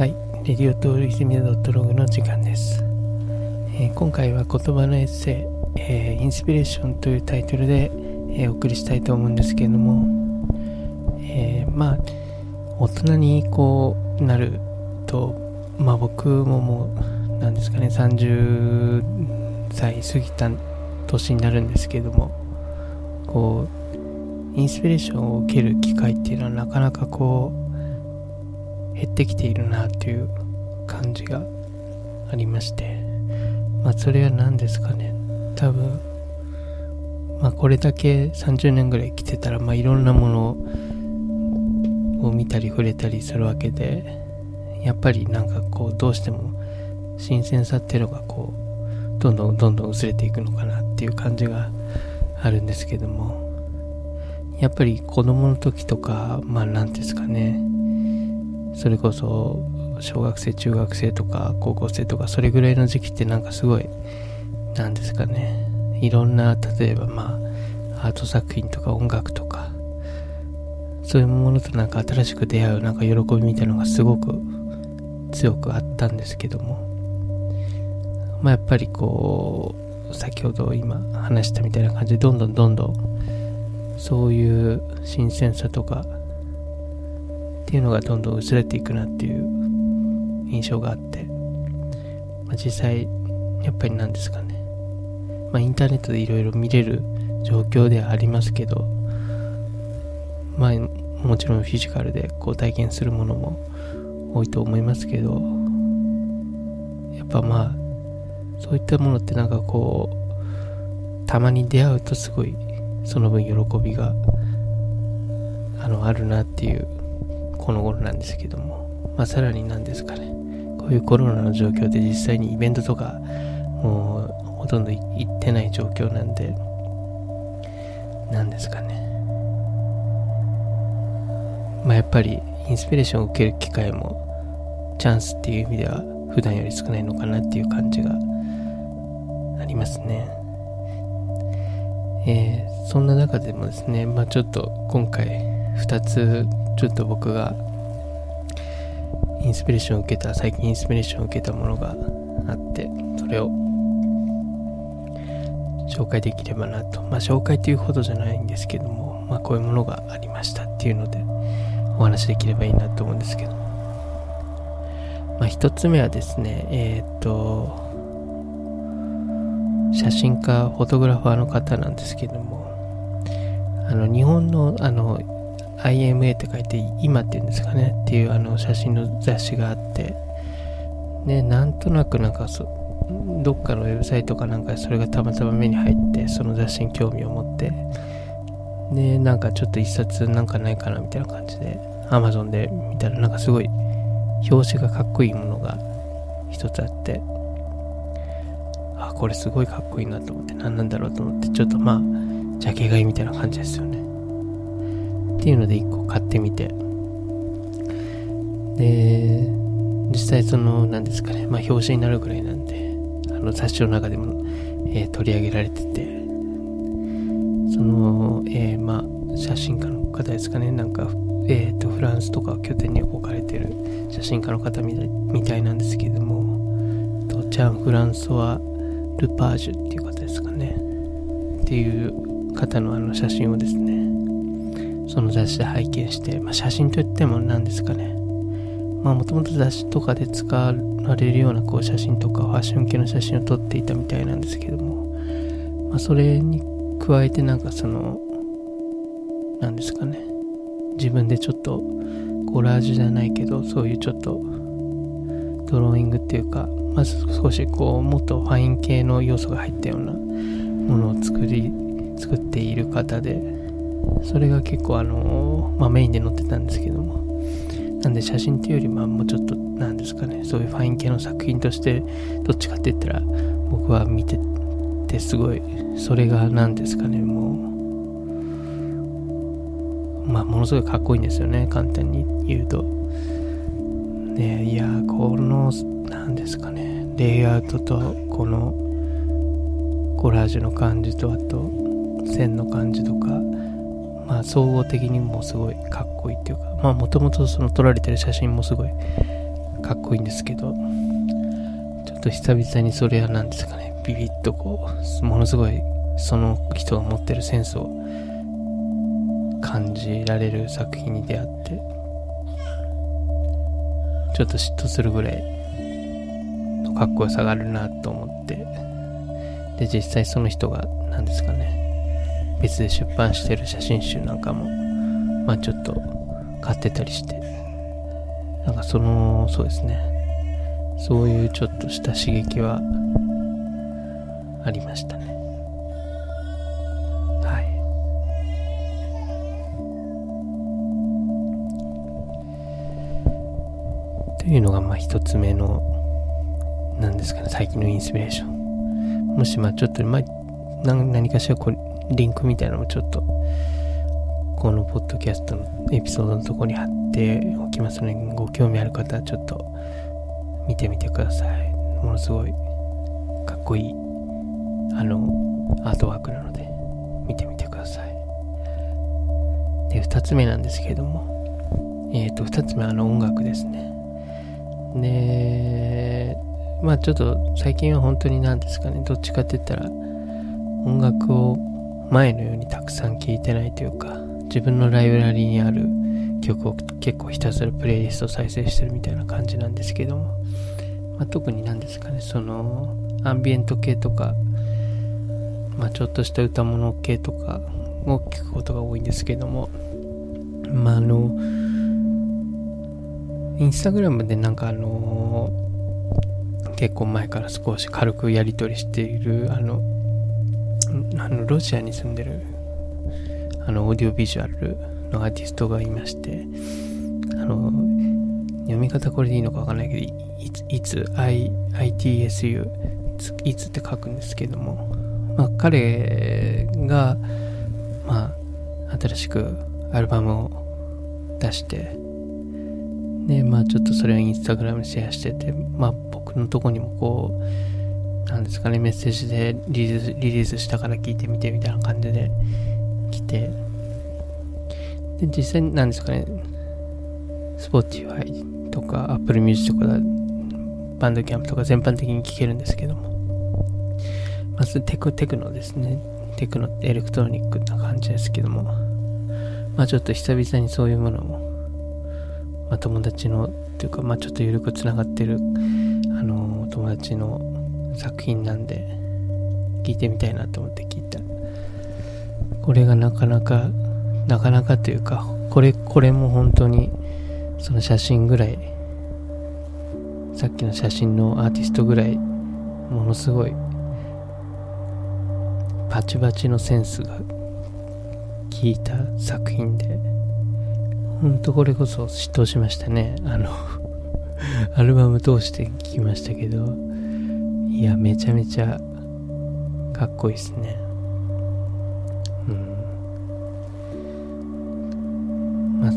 [0.00, 2.82] はい、レディオトール泉田ドットログの時間です、
[3.74, 7.92] えー、今回は言葉のエッセイ、えー、インスピレーションというタイトルで、
[8.30, 10.06] えー、お送りしたいと思うんですけれども、
[11.20, 11.98] えまあ
[12.78, 14.58] 大人にこうなる
[15.06, 15.36] と
[15.78, 16.86] まあ僕もも
[17.38, 19.02] うなんですかね30
[19.70, 20.50] 歳過ぎた
[21.08, 22.30] 年になるんですけれども
[23.26, 23.68] こ
[24.54, 27.59] うインスピレーションを受ける機会っていうのはなかなかこう
[29.00, 30.28] 減ってきているなという
[30.86, 31.42] 感じが
[32.30, 33.02] ありまして、
[33.82, 35.14] まあそれは何ですかね。
[35.56, 35.98] 多分、
[37.40, 40.48] まあこれだけ30年ぐらい来てたら、まあいろんなもの
[42.28, 44.18] を見たり触れたりするわけで、
[44.84, 46.60] やっぱりなんかこうどうしても
[47.18, 48.52] 新鮮さっていうのがこ
[49.16, 51.70] う、どんどんどんどん薄れていくのかなっていう感じが
[52.42, 53.48] あるんですけども、
[54.60, 57.69] やっぱり子供の時とか、まあ何ですかね、
[58.74, 59.58] それこそ
[60.00, 63.86] 小学生中学生とか高校生とかそれぐらいの時期ってなんかすごい
[64.76, 65.68] なんですかね。
[66.00, 67.38] いろんな例えばま
[68.02, 69.70] あアート作品とか音楽とか
[71.02, 74.40] そういうものとなんか新しく出会うなんか喜びみたいのがすごく
[75.32, 76.90] 強くあったんですけども。
[78.42, 79.74] まあやっぱりこ
[80.10, 86.04] う先ほど今話したみたいな感じでどんどんどんどんそういう新鮮さとか
[87.70, 89.44] っていうのがどんどん薄れていくなっていう
[90.50, 91.22] 印象があって、
[92.44, 93.04] まあ、実際
[93.62, 94.60] やっぱり何ですかね、
[95.52, 97.00] まあ、インターネットでいろいろ見れる
[97.44, 98.88] 状況ではありますけど
[100.58, 100.72] まあ
[101.24, 105.40] もちろんフィジカルでこう体験するものも多いと思いますけど
[107.16, 107.74] やっぱまあ
[108.60, 110.10] そういったものってなんかこ
[111.24, 112.52] うたまに出会うとすごい
[113.04, 114.12] その分喜びが
[115.80, 116.99] あのあるなっていう
[117.70, 120.26] この頃なんですけども、まあ、さらに何ですかね、
[120.76, 123.12] こういうコロナの状況で実際にイベントとか、
[123.84, 126.52] もうほとんど行ってない状況なんで、
[128.32, 129.00] 何ですかね。
[131.84, 136.02] まあ、やっぱりインスピレーションを受ける機会も、チャンスっていう意味では
[136.34, 138.10] 普段より少ないのかなっていう感じが
[139.60, 140.28] ありますね。
[142.26, 145.28] えー、そんな中でもですね、まあちょっと今回
[145.76, 147.54] 2つちょっと僕が
[149.42, 151.96] インスピレーションを受けた最近インスピレーションを受けたものが
[152.48, 152.88] あって
[153.18, 153.48] それを
[155.88, 157.02] 紹介できればなと。
[157.02, 161.18] まあ紹介というほどじゃないんですけどもまあこういうものがありましたっていうので
[161.98, 163.52] お話できればいいなと思うんですけど。
[165.38, 167.90] まあ一つ目はですねえっ、と
[169.92, 172.70] 写真家フォトグラファーの方なんですけども
[173.88, 175.18] あの日本のあの
[175.82, 180.14] IMA って書いて今っていうんですかねっていうあの写真の雑誌があって
[181.24, 182.64] ねなんとなくなんかそ
[183.42, 187.72] どっかのウェブサイトかなんかそれがたまたま目に入ってその雑誌に興味を持って
[188.92, 191.78] でなんかちょっと一冊なんかないかなみたいな感じで
[192.10, 193.66] Amazon で見たらなんかすごい
[194.50, 195.78] 表紙がかっこいいものが
[196.50, 197.20] 一つあって
[198.98, 202.00] あこれすごいかっこいいなと思って何なんだろうと思ってちょっとまあ
[202.58, 204.09] ジャケ買いみたいな感じですよね。
[205.40, 206.68] っていうので1個買ってみて。
[208.76, 209.48] で
[210.12, 211.46] 実際その何ですかね。
[211.46, 212.94] まあ表紙になるぐらいなんで
[213.30, 214.44] あの雑誌の中でも、
[214.88, 216.20] えー、取り上げられてて。
[217.72, 220.70] その、えー、まあ写真家の方ですかね。
[220.70, 221.08] なんか
[221.48, 223.74] えーと、フランスとかを拠点に置かれてる
[224.10, 227.26] 写真家の方みたいなんですけども。
[227.28, 228.60] とチャン・フランソワ・
[229.18, 230.76] ルパージュっていう方ですかね。
[231.62, 234.09] っていう方のあの写真をですね
[235.10, 238.14] その雑誌で拝見して、まあ、写真といっても何ですかね。
[239.02, 240.72] まあもともと雑誌とかで使わ
[241.16, 246.62] れるようなこう写真とかファッション系の写真を撮っていたみたいなんですけども、まあ、それに
[247.00, 248.20] 加えてなんかその
[249.60, 250.20] 何ですかね。
[250.96, 251.82] 自分でちょっと
[252.52, 254.40] コラージュじゃないけどそういうちょっと
[255.70, 261.72] ドローイングっていうかまず少しこうもっとファイン系の要素が入ったようなものを作り
[262.16, 263.59] 作っている方で
[264.22, 267.20] それが結構あのまあ、メインで載ってたんですけども。
[268.02, 270.42] なんで写真っていうよりまあもうちょっとなんですかね。
[270.44, 272.02] そういうファイン系の作品として
[272.44, 273.20] どっちかって言ったら
[273.70, 274.38] 僕は見て
[275.06, 275.60] てすごい
[275.96, 277.18] それが何ですかね。
[277.18, 277.50] も
[280.24, 281.66] うまあものすごいかっこいいんですよね。
[281.68, 282.84] 簡単に言うと。
[284.34, 285.70] でいやこの
[286.08, 287.06] 何ですかね。
[287.16, 288.72] レイアウトとこの
[290.16, 291.70] コラージュの感じとあと
[292.26, 293.28] 線の感じとか
[294.30, 298.90] まあ、総合的にもすごいかっこいいっていうか、まあ、もともとその撮られてる写真もすごい
[299.82, 300.72] かっこいいんですけど、
[302.06, 304.88] ちょっと久々にそれは何ですかね、ビビッとこ
[305.20, 305.82] う、ものすごい
[306.16, 307.90] その人が持ってるセンスを
[309.62, 311.70] 感じられる作品に出会って、
[314.36, 315.42] ちょっと嫉妬するぐらい
[316.84, 318.64] のかっこよさがあるなと思って、
[319.76, 321.79] で、実際その人が何ですかね、
[322.60, 324.66] 別で出版してる写真集なんかも、
[325.46, 325.94] まあちょっと
[326.60, 327.40] 買ってたりして、
[328.66, 329.98] なんかその、そうですね、
[330.98, 332.80] そういうちょっとした刺激は
[334.64, 335.26] ありましたね。
[337.42, 337.60] は
[344.38, 344.42] い。
[344.42, 345.82] というのが、まあ一つ目の、
[347.00, 348.50] なんですかね、最近のインスピレーション。
[349.38, 350.22] もし、まあちょっと、まあ、
[350.84, 353.22] 何かしらこう、リンクみたいなのもちょっと、
[354.56, 359.64] このポッドキャストのエピソードのとこに貼っておきますので、ご興味ある方はちょっと
[360.66, 361.70] 見てみてください。
[361.70, 362.52] ものすごい
[363.46, 363.94] かっこいい、
[364.94, 365.28] あの、
[365.84, 366.68] アートワークなので、
[367.26, 368.10] 見てみてください。
[369.90, 373.92] で、二つ目なんですけれども、えっ、ー、と、二つ目はあの音楽ですね。
[374.94, 376.36] で、
[376.82, 381.69] まあちょっと最近は本当に何ですかね、どっちかって言ったら、音楽を
[382.10, 384.08] 前のようにたくさん聴いてないというか、
[384.44, 385.86] 自分のライブラリにある
[386.40, 390.24] 曲を結構ひたすらプレイリスト再生してるみたいな感じなんですけども、
[391.18, 394.34] まあ、特に何ですかねそのアンビエント系とか、
[395.76, 397.60] まあ、ちょっとした歌物系とか
[398.06, 399.68] を聞くことが多いんですけども
[400.72, 401.30] まああの
[403.58, 405.50] インスタグラムでなんかあの
[406.76, 409.80] 結構前から少し軽くやり取りしているあの
[411.18, 412.42] あのロシアに住んでる
[413.66, 414.76] あのオーディオビジュアル
[415.10, 416.46] のアーティストがいまして
[417.34, 417.72] あの
[418.62, 420.00] 読み方これでいいのかわかんないけど
[420.38, 422.66] いついつ ITSU
[423.44, 424.94] いつって書くんですけども、
[425.36, 427.16] まあ、彼が、
[428.06, 428.32] ま
[428.88, 429.56] あ、新しく
[429.92, 431.96] アルバムを出して
[433.26, 437.79] でまあちょっとそれをインスタグラムシェアしててまあ僕のとこにもこう
[438.30, 442.30] なんですかねメッセージでリリースリリースしたから聞いてみてみたいな感じで
[443.10, 443.50] 来て。
[445.18, 446.24] で、実際なんですかね、
[447.58, 449.92] Spotify とか Apple Music とか
[450.98, 453.98] バンドキャンプとか全般的に聴けるんですけども、
[454.56, 455.98] まずテクテクノですね。
[456.36, 458.62] テクノってエレクトロニックな感じですけども、
[459.76, 461.38] まあちょっと久々にそういうものも、
[462.70, 465.38] まあ友達の、っていうかまあちょっと緩く繋がってる、あ
[466.22, 467.49] の友達の
[467.94, 468.86] 作品なんで、
[469.84, 471.20] 聞いてみたいなと思って聞いた。
[472.62, 473.70] これがなかなか
[474.28, 476.90] なかなかというか、これ、これも本当に、
[477.58, 478.58] その写真ぐらい、
[480.34, 483.52] さっきの写真のアーティストぐらい、ものすごい、
[485.90, 487.24] バチバチのセンスが効
[488.62, 489.98] いた作品で、
[491.20, 493.16] ほんとこれこそ嫉妬しましたね。
[493.24, 493.50] あの
[494.74, 496.74] アルバム通して聴きましたけど、
[497.80, 498.78] いや、めちゃめちゃ
[499.94, 500.76] かっこいいですね。
[502.46, 503.00] うん。
[505.80, 505.92] まあ、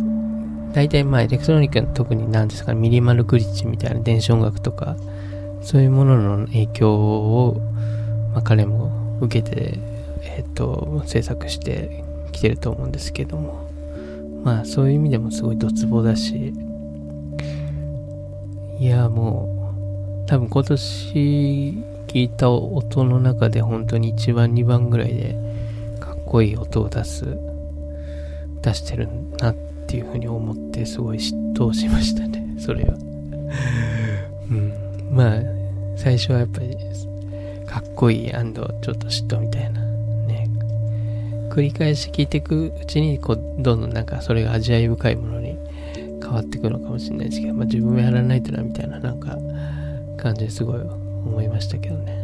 [0.73, 4.95] 大体まあエレクトロニックの特に何ですか、ミニマルグリッチみたいな電子音楽とか、
[5.61, 7.59] そういうものの影響を、
[8.31, 9.77] まあ、彼も受けて、
[10.21, 13.69] えっ、ー、と、制作してきてると思うんですけども、
[14.45, 16.53] まあそういう意味でもすごいドツボだし、
[18.79, 19.52] いやもう、
[20.27, 25.35] 多分今年聞いた音の中で本当に1番2番ぐらいで
[25.99, 27.37] かっこいい音を出す、
[28.61, 29.55] 出してるなっ
[29.87, 32.93] ていうふうに思ってすごい嫉妬しましたね、 それは。
[34.49, 34.73] うん。
[35.11, 35.41] まあ、
[35.97, 36.77] 最初はやっぱり、
[37.65, 39.81] かっこいいちょっと嫉妬みたいな。
[40.27, 40.49] ね。
[41.49, 45.57] 繰り返し聞いていくうちに、こう、どんどんなんかそれが味わい深いものに
[46.21, 49.37] 変わっていくのかもしれないですけど、まあ自分もやらないとな、みたいななんか
[50.23, 52.23] 感じですごい思いましたけどね。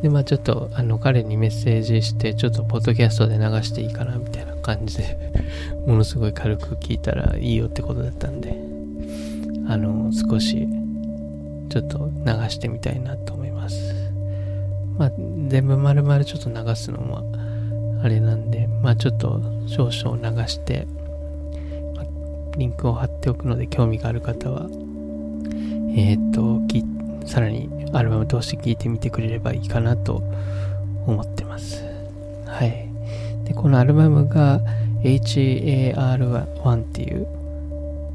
[0.00, 5.32] で、まあちょっと、あの、彼にメッセージして、ちょっとポッドキャストで流していいかな、みたいな感じで
[5.86, 8.56] ものすごい軽く聞いたらいいよってことだったんで、
[9.68, 10.68] あの、少し、
[11.68, 13.94] ちょっと流してみたいなと思います。
[14.98, 15.12] まあ、
[15.48, 17.24] 全部丸々ちょっと流すのも、
[18.02, 20.86] あれなんで、まあちょっと少々流して、
[22.56, 24.68] リンクを貼っておくので興味がある方は、
[25.94, 26.62] えー、っと、
[27.26, 30.22] さらにアルバム通して聴いてみてくれればいいかなと
[31.06, 31.84] 思ってます。
[32.46, 32.88] はい。
[33.44, 34.60] で、このアルバムが
[35.02, 37.26] HAR1 っていう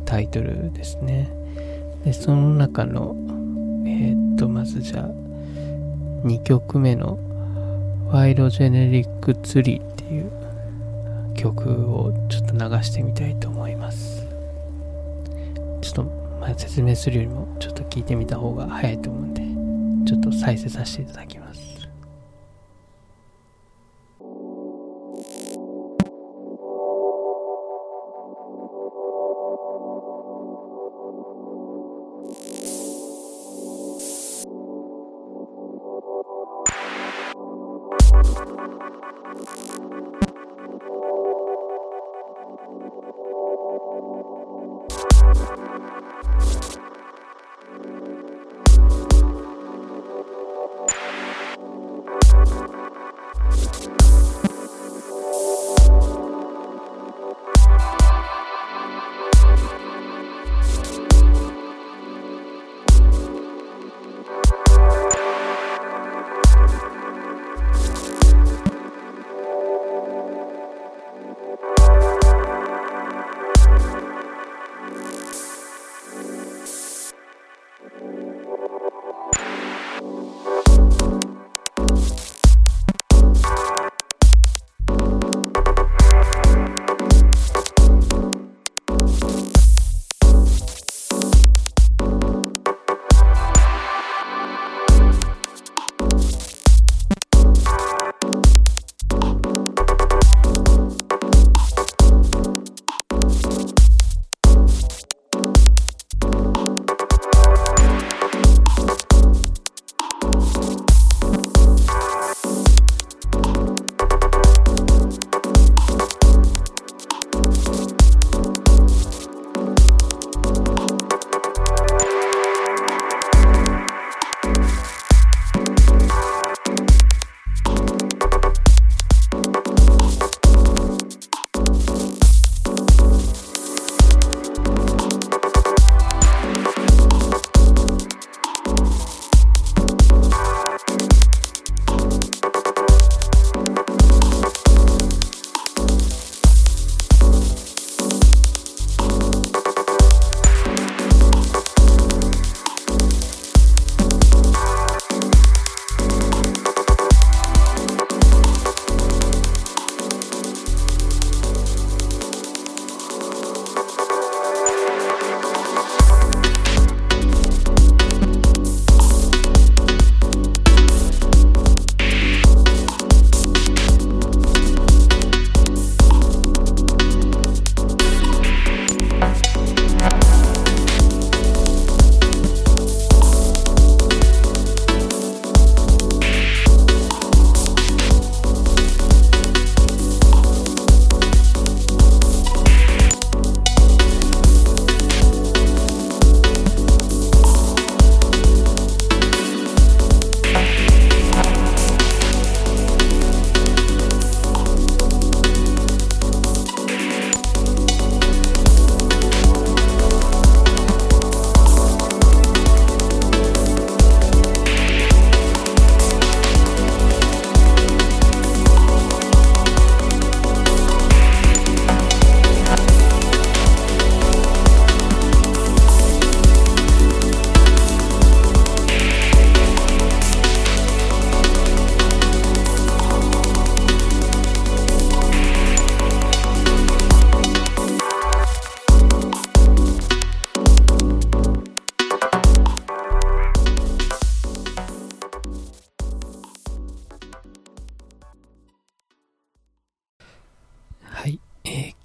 [0.05, 1.29] タイトルですね。
[2.03, 3.15] で、その中の、
[3.85, 5.07] えー、っと、まずじゃあ、
[6.25, 7.19] 2曲目の、
[8.09, 10.31] ファイロジェネリックツリーっていう
[11.35, 14.25] 曲をちょっと流してみたいと思います。
[15.81, 21.46] ちょっと、まあ、説明するよりも、ちょっと聞いてみた方が早いと思うんで、ちょっと再生させていただきます。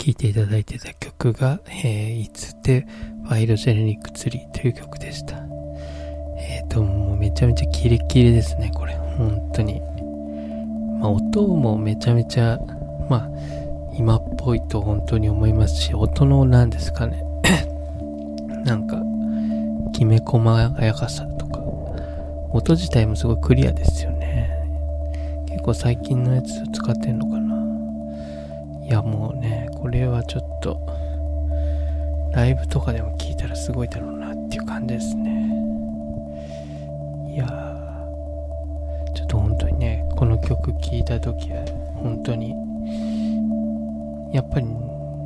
[0.02, 2.88] 聴いていただいてた曲が、えー、いつで
[3.22, 5.36] ファイルジェネリックツリーという曲でした。
[6.38, 8.94] えっ、ー、と、もうめちゃめちゃキレキレですね、これ。
[8.94, 9.80] 本当に。
[11.00, 12.58] まあ、音もめちゃめちゃ、
[13.08, 13.30] まあ、
[13.96, 17.22] 今っぽいと本当に思いますし、音の何ですかね。
[18.66, 19.00] なんか、
[19.92, 21.60] きめ細やかさとか、
[22.50, 24.50] 音自体もすごいクリアですよね。
[25.46, 27.52] 結構最近のやつ使ってんのかな
[28.84, 29.61] いやもうね、
[29.92, 30.80] これはちょっと、
[32.32, 35.30] ライブとかでも聞いたらすごいだろうなっていう感じですね。
[37.28, 42.54] いやー、ちょっと本当にね、この曲聴いた時は、本当に、
[44.32, 44.66] やっぱり、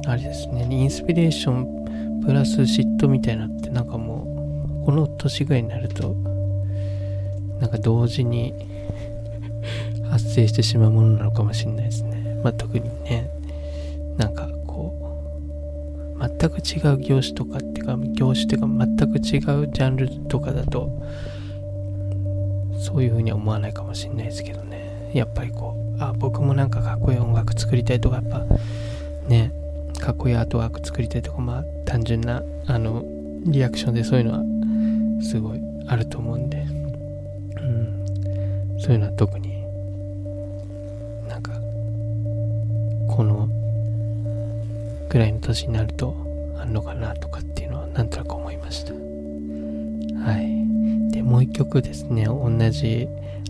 [0.05, 6.17] あれですね、インスピレーションプラス嫉妬みたいなってなんかもう、この年ぐらいになると
[7.61, 8.53] なんか同時に
[10.11, 13.31] 発生してしまうものなのかもしれないですねまあ特にね
[14.17, 14.46] なんか
[16.47, 20.91] 全く違う業種とかっていうか業種っていうか全く違うジャンルとかだと
[22.79, 25.11] そういうふうには思わないかもしれないですけどね。
[25.13, 28.45] やっぱりこうあ僕もなんかかっこいい音楽作りたいとかやっぱ
[29.29, 29.51] ね
[29.99, 33.03] かっこいいアートワーク作りたいとかまあ単純なあの
[33.47, 39.63] リアクションでそういうのはすごいあると思うんで、うん、そういうのは特に
[41.29, 41.53] なんか
[43.15, 43.49] この
[45.09, 46.26] ぐらいの年になると
[46.61, 48.93] あるのかなとかっていうのはなんとなく思いました。
[48.93, 51.13] はい。
[51.13, 52.27] でもう一曲ですね。
[52.27, 53.09] 同じ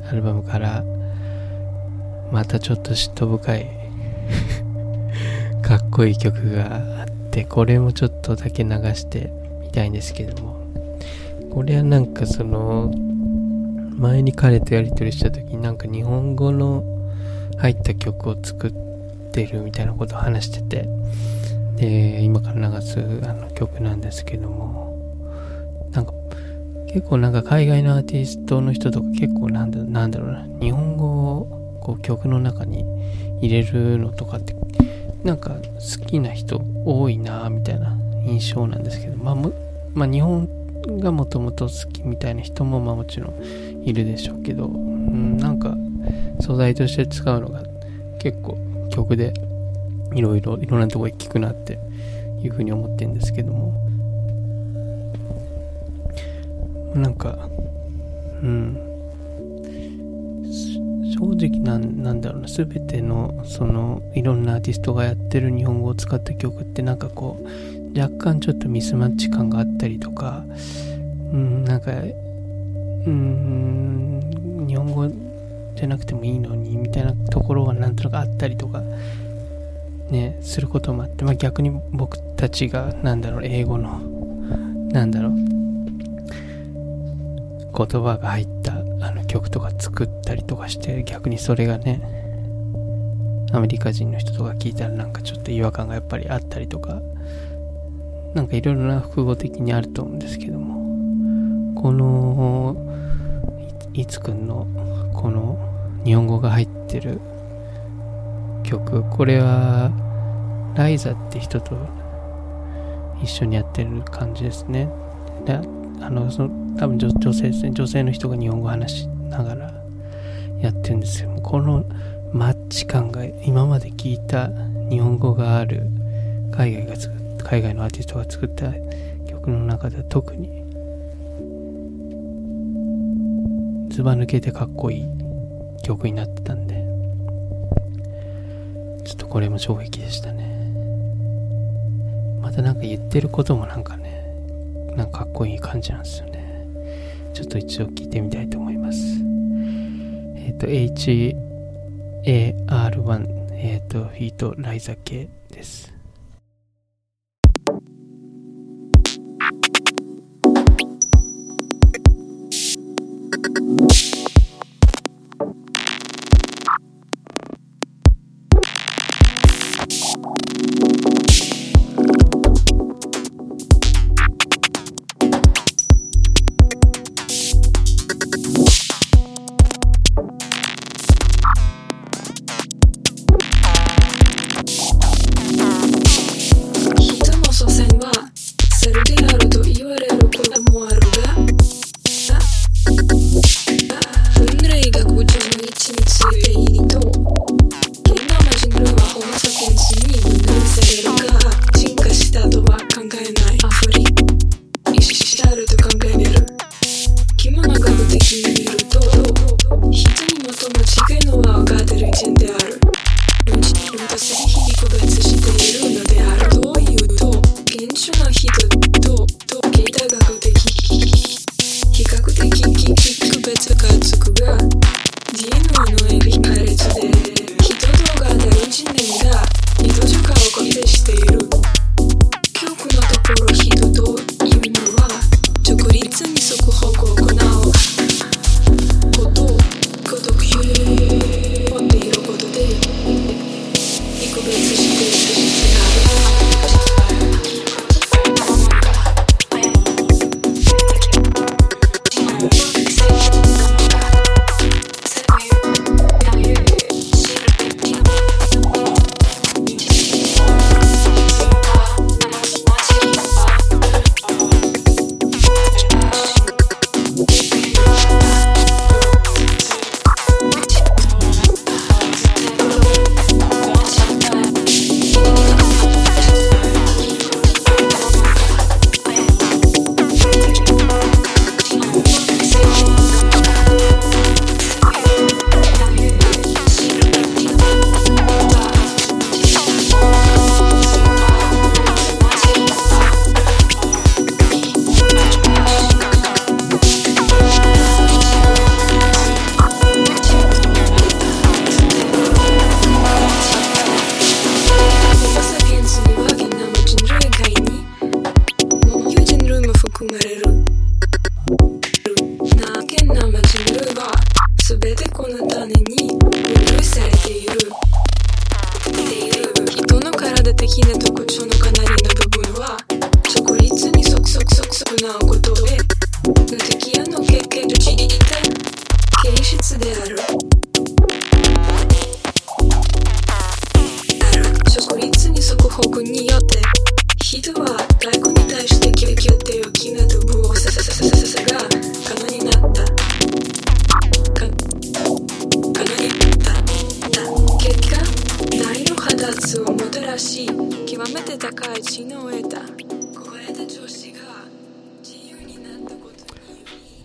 [0.08, 0.84] アルバムから
[2.30, 3.66] またちょっと嫉妬深い
[5.62, 9.30] かっこいい曲があってこれもちょっとだけ流して
[9.62, 10.56] みたいんですけども。
[11.56, 12.92] これはなんかその
[13.96, 16.84] 前に彼とやり取りした時になんか日本語の
[17.56, 18.72] 入った曲を作っ
[19.32, 20.88] てるみたいなことを話してて
[21.76, 24.86] で今から流すあの曲なんですけども。
[25.92, 26.12] なんか
[26.88, 30.46] 結構なんか海外のアーティストの人とか結構なんだなんだろうな。
[30.60, 32.84] 日本語をこう曲の中に
[33.40, 34.54] 入れるのとかって
[35.24, 39.34] なんか好きな人多いなみたいな印象なんですけど、まあ、
[39.94, 40.48] まあ、日本
[41.00, 45.74] がもともと好きみたいな人もまあもちろんいるでしょうけど、うん、なんか
[46.40, 47.62] 素材として使うのが
[48.18, 48.58] 結構
[48.90, 49.32] 曲で
[50.14, 51.78] いろいろいろんなとこで聞くなって
[52.42, 53.74] いうふうに思ってるんですけども。
[56.94, 57.48] なんか
[58.42, 58.78] うん。
[61.18, 62.48] 正直なんなんだろうな。
[62.48, 70.44] 全てのそのいろんなアーティストがやってる日本語を使った曲ってなんかこう若干ちょっとミスマッチ感があったりとか
[71.32, 75.08] うんなんかうん日本語
[75.74, 78.82] じゃなくてもいいのにみたいなところがなんとなくあったりとか
[80.10, 84.00] ねすることもあって、まあ、逆に僕たちがなんだろう英語の
[84.90, 85.34] なんだろう
[87.76, 88.72] 言葉が入った
[89.06, 92.00] あの曲とか作ったりとかして逆にそれがね
[93.52, 97.00] アメリカ人の人とか聞いたらなんかちょっと違和感がやっぱりあったりとか
[98.34, 102.76] なんかいろいろな複合的にあると思うんですけどもこの
[103.92, 104.66] いつくんの
[105.14, 105.58] この
[106.04, 107.20] 日本語が入ってる
[108.66, 109.02] 曲。
[109.10, 109.90] これは
[110.74, 111.76] ライザって人と
[113.22, 114.90] 一緒にやってる感じですね。
[115.46, 117.70] であのその多分女性ですね。
[117.72, 119.72] 女性の人が日本語話しながら
[120.60, 121.30] やってるんですよ。
[121.42, 121.84] この
[122.32, 124.50] マッチ感が今まで聞いた
[124.90, 125.88] 日本語がある
[126.52, 128.72] 海外が作海外のアーティストが作った
[129.30, 130.48] 曲の中では特に
[133.90, 135.04] ずば抜けてかっこいい
[135.82, 136.75] 曲になってたんで。
[139.36, 140.72] これも衝撃でしたね
[142.40, 144.24] またなんか言ってることもなんかね
[144.96, 146.66] なんかかっこいい感じなんですよね
[147.34, 148.98] ちょっと一応聞いてみたいと思います。
[150.36, 155.92] えっ、ー、と、HAR1、えっ、ー、と、フィートライザ系です。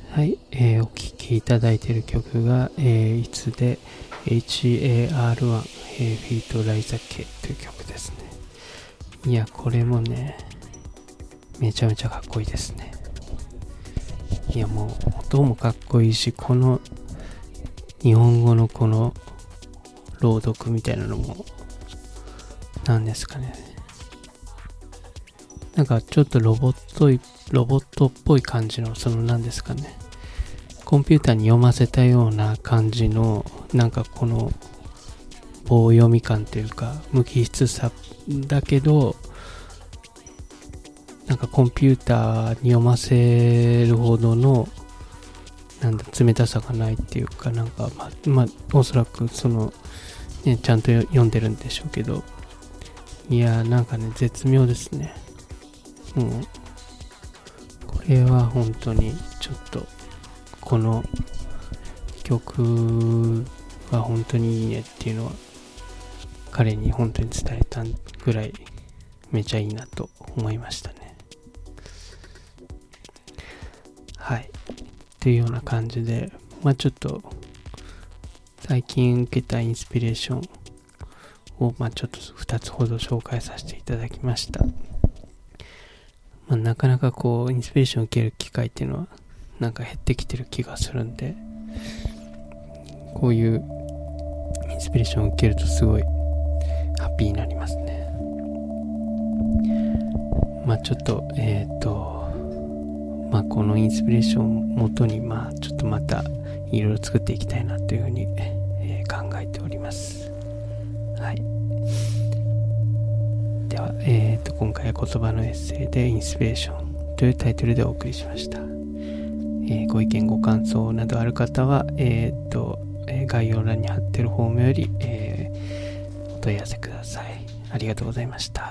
[0.09, 3.77] はい、えーお聴きいただいている曲が、えーいつで
[4.25, 9.31] HAR1、えーフィートライザケという曲ですね。
[9.31, 10.35] いや、これもね、
[11.59, 12.91] めちゃめちゃかっこいいですね。
[14.49, 16.81] いや、もう音もかっこいいし、この
[18.01, 19.13] 日本語のこの
[20.21, 21.45] 朗読みたいなのも、
[22.85, 23.70] なんですかね。
[25.75, 27.19] なんかちょっとロボットい、
[27.51, 29.97] ロボットっぽい感じの、その何ですかね。
[30.83, 34.51] コンピューターに読ませたような感じの、なんかこの
[35.65, 37.91] 棒読み感というか、無機質さ
[38.27, 39.15] だけど、
[41.27, 44.67] なんかコンピューターに読ませるほどの、
[45.79, 49.71] なんだ、冷たさがないっていうか、なんか、まあ、まあ、おそらくその、
[50.43, 52.21] ね、ちゃんと読んでるんでしょうけど、
[53.29, 55.15] いや、なんかね、絶妙ですね。
[56.15, 56.31] もう、
[57.87, 59.85] これは本当に、ちょっと、
[60.61, 61.03] この
[62.23, 63.43] 曲
[63.91, 65.31] は本当にいいねっていうのは
[66.51, 67.83] 彼に本当に伝えた
[68.23, 68.53] ぐらい
[69.31, 71.15] めちゃいいなと思いましたね。
[74.17, 74.43] はい。
[74.43, 74.49] っ
[75.19, 76.31] ていうような感じで
[76.63, 77.21] まあちょっと
[78.59, 80.41] 最近受けたインスピレーション
[81.59, 84.63] をまあちょっと2つほど紹介させていただきました。
[86.51, 89.07] まあ、なかなかこうインスピレーションを受ける機会っていうのは
[89.61, 91.33] なんか減ってきてる気がするんで
[93.13, 93.63] こういう
[94.69, 98.05] インスピレーションを受けるとすごいハッピーになりますね。
[100.65, 102.29] まあちょっとえっ、と
[103.31, 106.21] まあこのインスピレーションを元にまあちょっとまた
[106.69, 110.29] いろいろ作っていきたいなというふうに、え考えております。
[111.17, 111.60] はい。
[113.81, 118.59] は、えー、と今回は言葉のエッセイでインスピレーションというタイトルでお送りしました。
[118.59, 122.79] えーご意見ご感想などある方は、えーと
[123.27, 127.45] 概要欄に貼ってるフォームより、えーお問い合わせください。
[127.71, 128.70] ありがとうございました。